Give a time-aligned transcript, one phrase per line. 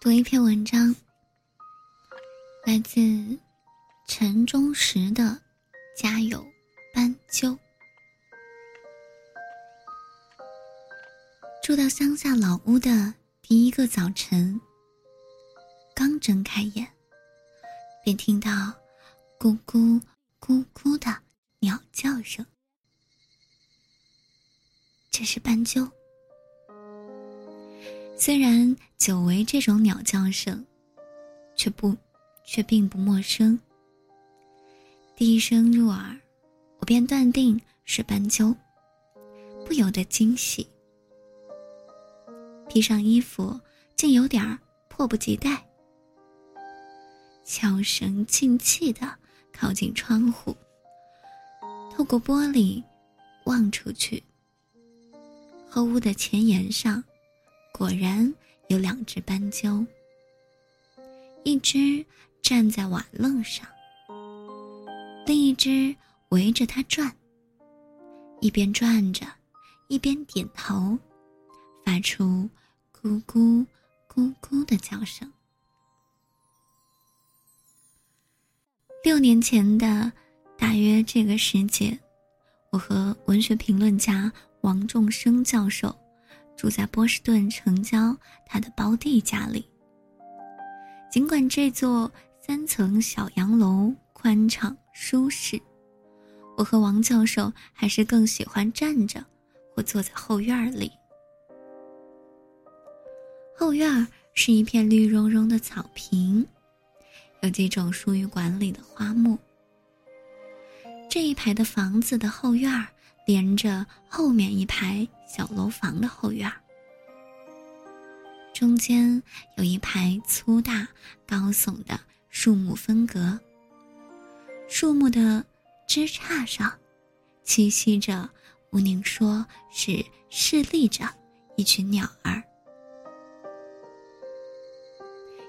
[0.00, 0.94] 读一篇文章，
[2.64, 3.00] 来自
[4.06, 5.24] 陈忠实的
[6.00, 6.46] 《家有
[6.94, 7.48] 斑鸠》。
[11.64, 14.60] 住到乡下老屋的第一个早晨，
[15.96, 16.86] 刚睁开眼，
[18.04, 18.48] 便听到
[19.36, 20.00] 咕咕
[20.40, 21.22] 咕咕的
[21.58, 22.46] 鸟叫声。
[25.10, 25.90] 这是斑鸠。
[28.20, 30.66] 虽然久违这种鸟叫声，
[31.54, 31.96] 却不，
[32.44, 33.56] 却并不陌生。
[35.14, 36.18] 第一声入耳，
[36.80, 38.52] 我便断定是斑鸠，
[39.64, 40.68] 不由得惊喜。
[42.68, 43.58] 披上衣服，
[43.94, 44.58] 竟有点
[44.88, 45.64] 迫不及待。
[47.44, 49.08] 悄声静气的
[49.52, 50.56] 靠近窗户，
[51.94, 52.82] 透过玻璃
[53.44, 54.20] 望出去，
[55.70, 57.02] 后屋的前檐上，
[57.78, 58.34] 果然
[58.66, 59.86] 有两只斑鸠。
[61.44, 62.04] 一只
[62.42, 63.64] 站在瓦楞上，
[65.24, 65.94] 另一只
[66.30, 67.14] 围着它转，
[68.40, 69.24] 一边转着，
[69.86, 70.98] 一边点头。
[71.84, 72.50] 发出
[72.92, 73.64] 咕咕
[74.12, 75.32] 咕咕的叫声。
[79.04, 80.12] 六年前的
[80.58, 81.96] 大约这个时节，
[82.70, 84.30] 我和文学评论家
[84.62, 85.96] 王仲生教授
[86.58, 88.14] 住在波士顿城郊
[88.44, 89.66] 他的胞弟家里。
[91.08, 95.58] 尽管这座三层小洋楼宽敞舒适，
[96.56, 99.24] 我和王教授还是更喜欢站着
[99.72, 100.90] 或坐在后院里。
[103.56, 106.44] 后院是一片绿茸茸的草坪，
[107.42, 109.38] 有几种疏于管理的花木。
[111.08, 112.86] 这一排的房子的后院
[113.28, 116.50] 连着后面一排小楼房的后院，
[118.54, 119.22] 中间
[119.58, 120.88] 有一排粗大
[121.26, 122.00] 高耸的
[122.30, 123.38] 树木分隔。
[124.66, 125.44] 树木的
[125.86, 126.72] 枝杈上
[127.44, 128.26] 栖息着，
[128.72, 131.04] 吴宁说是侍立着
[131.54, 132.42] 一群鸟儿。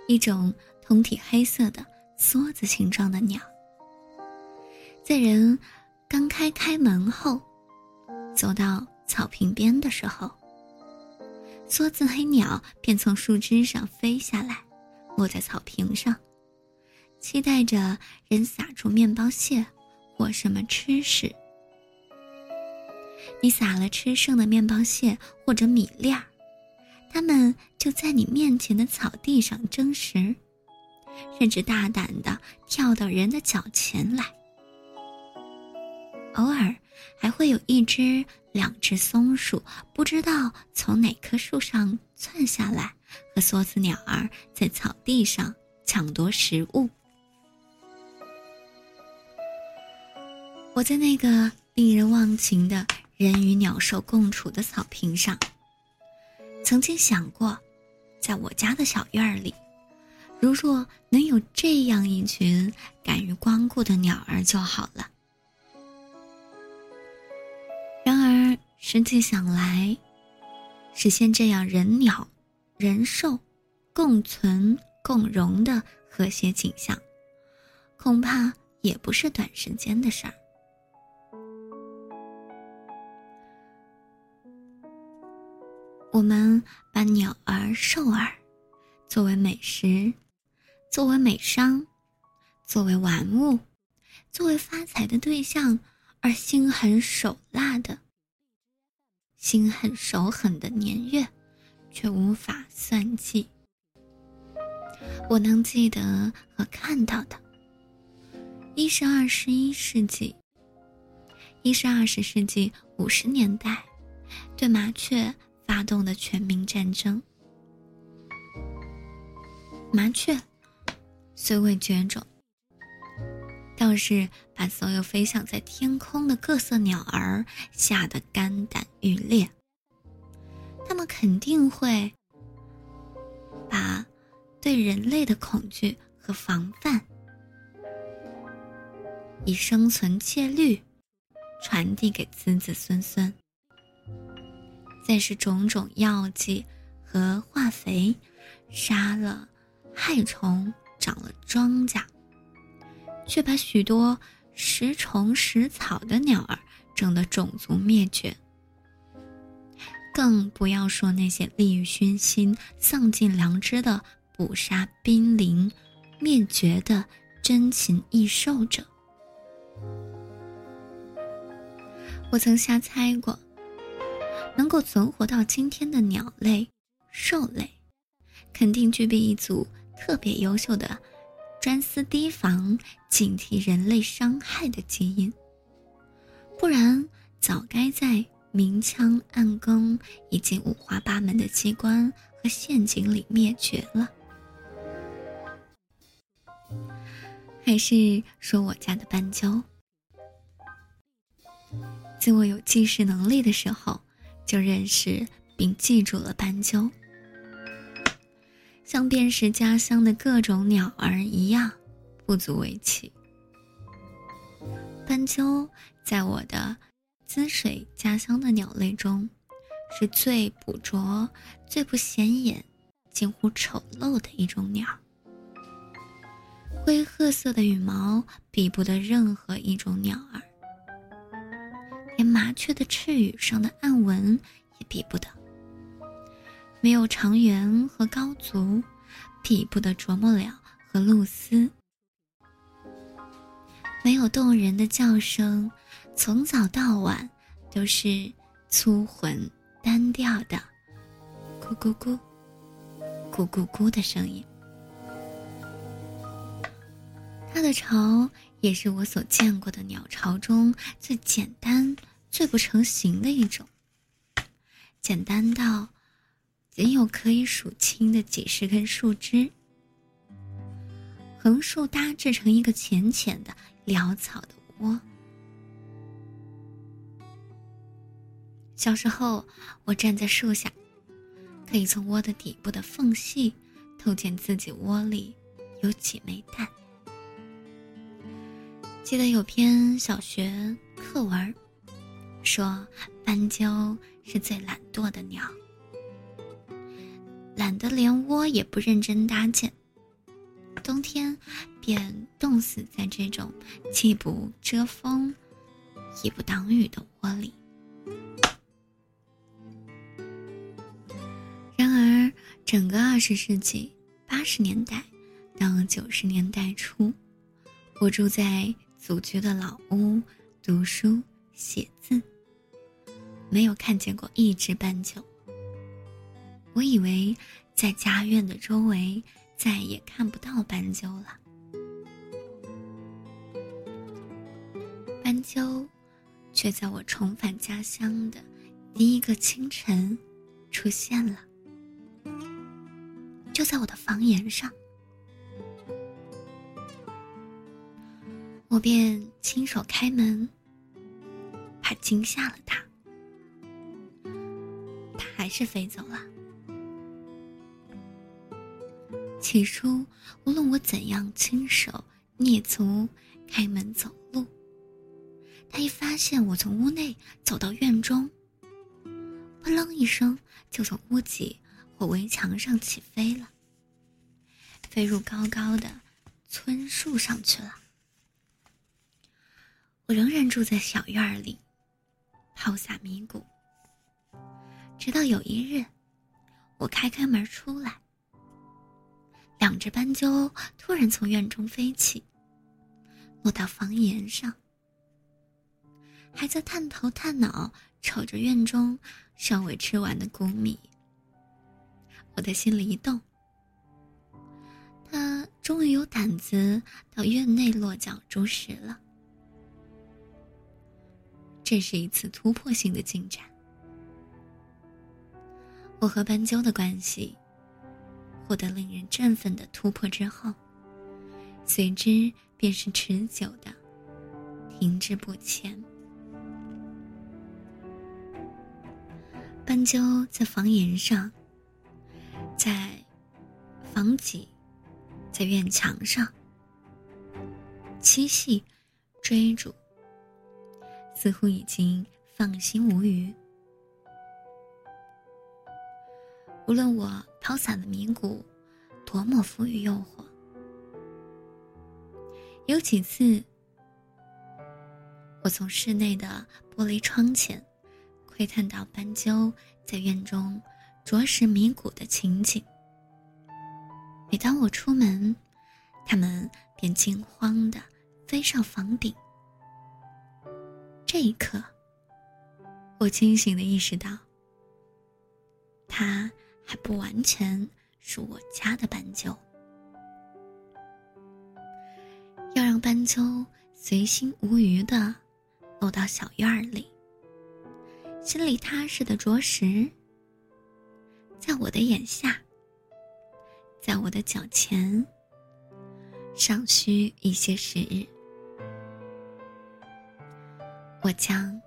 [0.09, 1.85] 一种通体黑色的
[2.19, 3.39] 梭子形状的鸟，
[5.01, 5.57] 在人
[6.09, 7.41] 刚开开门后，
[8.39, 10.31] 走到草坪边的时候，
[11.67, 14.63] 梭子黑鸟便从树枝上飞下来，
[15.17, 16.15] 落在草坪上，
[17.19, 17.97] 期待着
[18.29, 19.65] 人撒出面包屑
[20.15, 21.35] 或什么吃食。
[23.43, 26.23] 你撒了吃剩的面包屑或者米粒儿。
[27.11, 30.33] 它们就在你面前的草地上争食，
[31.37, 32.39] 甚至大胆地
[32.69, 34.23] 跳到人的脚前来。
[36.35, 36.73] 偶尔
[37.19, 39.61] 还会有一只、两只松鼠，
[39.93, 42.93] 不知道从哪棵树上窜下来，
[43.35, 45.53] 和梭子鸟儿在草地上
[45.85, 46.89] 抢夺食物。
[50.73, 52.85] 我在那个令人忘情的
[53.17, 55.37] 人与鸟兽共处的草坪上。
[56.63, 57.57] 曾经想过，
[58.21, 59.53] 在我家的小院里，
[60.39, 62.71] 如若能有这样一群
[63.03, 65.09] 敢于光顾的鸟儿就好了。
[68.81, 69.95] 实际想来，
[70.93, 72.25] 实现这样人鸟、
[72.77, 73.37] 人兽
[73.93, 76.97] 共存共荣的和谐景象，
[77.97, 80.33] 恐怕也不是短时间的事儿。
[86.13, 86.63] 我们
[86.93, 88.31] 把鸟儿、兽儿
[89.09, 90.11] 作为美食，
[90.89, 91.85] 作为美商，
[92.65, 93.59] 作为玩物，
[94.31, 95.77] 作为发财的对象，
[96.21, 97.97] 而心狠手辣的、
[99.39, 101.27] 心狠手狠的年月，
[101.89, 103.49] 却无法算计。
[105.27, 107.35] 我能记得和看到的，
[108.75, 110.35] 一是二十一世纪，
[111.63, 113.83] 一是二十世纪五十年代，
[114.55, 115.33] 对麻雀。
[115.69, 117.21] 发动的全民战争，
[119.93, 120.35] 麻雀
[121.35, 122.25] 虽未绝种，
[123.79, 129.49] 倒是把所有飞翔在天空的各色鸟儿吓得肝胆欲裂。
[130.85, 132.13] 他们肯定会
[133.69, 134.05] 把
[134.59, 136.99] 对人类的恐惧和防范，
[139.45, 140.81] 以生存戒律
[141.63, 143.33] 传递给子子孙孙。
[145.07, 146.65] 再是种种药剂
[147.01, 148.13] 和化肥，
[148.69, 149.47] 杀了
[149.95, 152.03] 害虫，长了庄稼，
[153.29, 154.19] 却把许多
[154.53, 156.57] 食虫食草的鸟儿
[156.95, 158.35] 整得种族灭绝。
[160.11, 164.03] 更不要说那些利欲熏心、丧尽良知的
[164.35, 165.71] 捕杀濒临
[166.19, 167.05] 灭绝的
[167.41, 168.83] 珍禽异兽者。
[172.31, 173.39] 我曾瞎猜过，
[174.57, 176.67] 能够存活到今天的鸟类、
[177.11, 177.69] 兽类，
[178.51, 179.65] 肯定具备一组
[179.95, 180.97] 特别优秀的
[181.61, 182.79] 专司提防、
[183.09, 185.33] 警惕人类伤害的基因，
[186.57, 187.07] 不然
[187.39, 192.11] 早该在明枪暗弓以及五花八门的机关
[192.41, 194.09] 和陷阱里灭绝了。
[197.63, 199.61] 还是说我家的斑鸠。
[202.19, 204.01] 自我有记事能力的时候，
[204.45, 206.89] 就认识并记住了斑鸠，
[208.89, 211.71] 像辨识家乡的各种鸟儿一样，
[212.25, 213.13] 不足为奇。
[215.05, 215.69] 斑鸠
[216.03, 216.75] 在我的
[217.23, 219.29] 滋水家乡的鸟类中，
[219.91, 221.29] 是最捕捉、
[221.67, 222.65] 最不显眼、
[223.11, 224.87] 近乎丑陋的一种鸟。
[226.83, 230.41] 灰褐色的羽毛比不得任何一种鸟儿。
[232.17, 234.33] 连麻雀的翅羽上的暗纹
[234.79, 235.27] 也比不得，
[236.81, 238.81] 没有长圆和高足，
[239.43, 240.51] 匹不得啄木鸟
[240.91, 241.69] 和露丝。
[244.03, 245.69] 没有动人的叫声，
[246.15, 247.29] 从早到晚
[247.71, 248.31] 都是
[248.69, 249.49] 粗浑
[249.83, 250.57] 单调的
[251.61, 252.17] “咕咕咕，
[253.31, 254.43] 咕咕咕”的声音。
[257.53, 258.29] 它的巢
[258.61, 261.95] 也是我所见过的鸟巢中最简单。
[262.31, 263.65] 最不成形的一种，
[265.01, 265.87] 简单到
[266.71, 269.49] 仅有可以数清的几十根树枝，
[271.37, 274.49] 横竖搭制成一个浅浅的潦草的
[274.79, 274.99] 窝。
[278.75, 279.45] 小时候，
[279.83, 280.71] 我站在树下，
[281.69, 283.53] 可以从窝的底部的缝隙
[283.97, 285.35] 偷见自己窝里
[285.81, 286.65] 有几枚蛋。
[289.03, 291.53] 记得有篇小学课文。
[292.41, 292.87] 说
[293.25, 295.43] 斑鸠是最懒惰的鸟，
[297.59, 299.69] 懒得连窝也不认真搭建，
[300.81, 301.37] 冬天
[301.81, 303.51] 便冻死在这种
[303.91, 305.35] 既不遮风，
[306.23, 307.53] 也不挡雨的窝里。
[311.75, 312.31] 然而，
[312.63, 313.91] 整个二十世纪
[314.25, 315.03] 八十年代
[315.59, 317.11] 到九十年代初，
[317.99, 320.21] 我住在祖居的老屋
[320.63, 321.21] 读书。
[321.53, 322.21] 写字，
[323.49, 325.21] 没有看见过一只斑鸠。
[326.73, 327.35] 我以为
[327.73, 329.21] 在家院的周围
[329.55, 331.37] 再也看不到斑鸠了。
[335.23, 335.87] 斑鸠，
[336.53, 338.39] 却在我重返家乡的
[338.93, 340.17] 第一个清晨
[340.71, 341.39] 出现了，
[343.53, 344.71] 就在我的房檐上。
[348.67, 350.47] 我便亲手开门。
[351.81, 352.79] 怕惊吓了他，
[355.17, 356.19] 他还是飞走了。
[359.39, 360.05] 起初，
[360.43, 362.03] 无论我怎样亲手
[362.37, 363.07] 蹑足
[363.47, 364.45] 开门走路，
[365.69, 368.29] 他一发现我从屋内走到院中，
[369.63, 370.37] 扑棱一声
[370.69, 371.59] 就从屋脊
[371.97, 373.49] 或围墙上起飞了，
[374.89, 375.89] 飞入高高的
[376.47, 377.75] 村树上去了。
[380.07, 381.57] 我仍然住在小院里。
[382.61, 383.41] 抛下迷谷，
[384.97, 385.85] 直到有一日，
[386.77, 388.01] 我开开门出来，
[389.59, 392.23] 两只斑鸠突然从院中飞起，
[393.43, 394.51] 落到房檐上，
[396.33, 398.97] 还在探头探脑瞅着院中
[399.35, 400.79] 尚未吃完的谷米。
[402.35, 403.19] 我的心里一动，
[405.11, 406.81] 它终于有胆子
[407.13, 408.97] 到院内落脚筑食了。
[411.65, 413.43] 这是一次突破性的进展。
[415.99, 417.35] 我和斑鸠的关系
[418.49, 420.51] 获得令人振奋的突破之后，
[421.65, 423.71] 随之便是持久的
[424.71, 425.79] 停滞不前。
[429.63, 431.31] 斑鸠在房檐上，
[432.57, 432.89] 在
[433.83, 434.49] 房脊，
[435.31, 436.27] 在院墙上
[438.01, 438.63] 栖息、
[439.21, 439.71] 追逐。
[441.13, 442.03] 似乎已经
[442.33, 443.31] 放心无余。
[446.65, 448.45] 无论我抛洒的迷谷
[449.05, 450.23] 多么富于诱惑，
[452.67, 453.43] 有几次，
[455.43, 457.63] 我从室内的玻璃窗前
[458.27, 459.51] 窥探到斑鸠
[459.85, 460.61] 在院中
[461.03, 462.63] 啄食迷谷的情景。
[464.31, 465.35] 每当我出门，
[466.05, 467.79] 它们便惊慌的
[468.27, 469.11] 飞上房顶。
[471.03, 471.63] 这一刻，
[472.99, 474.15] 我清醒的意识到，
[475.87, 476.31] 它
[476.69, 477.67] 还不完全
[477.99, 479.35] 是我家的斑鸠。
[482.53, 485.15] 要让斑鸠随心无余的
[485.81, 486.87] 落到小院里，
[488.21, 489.89] 心里踏实的着实，
[491.39, 492.39] 在我的眼下，
[493.81, 495.03] 在我的脚前，
[496.35, 498.05] 尚需一些时日。
[501.01, 501.59] 我将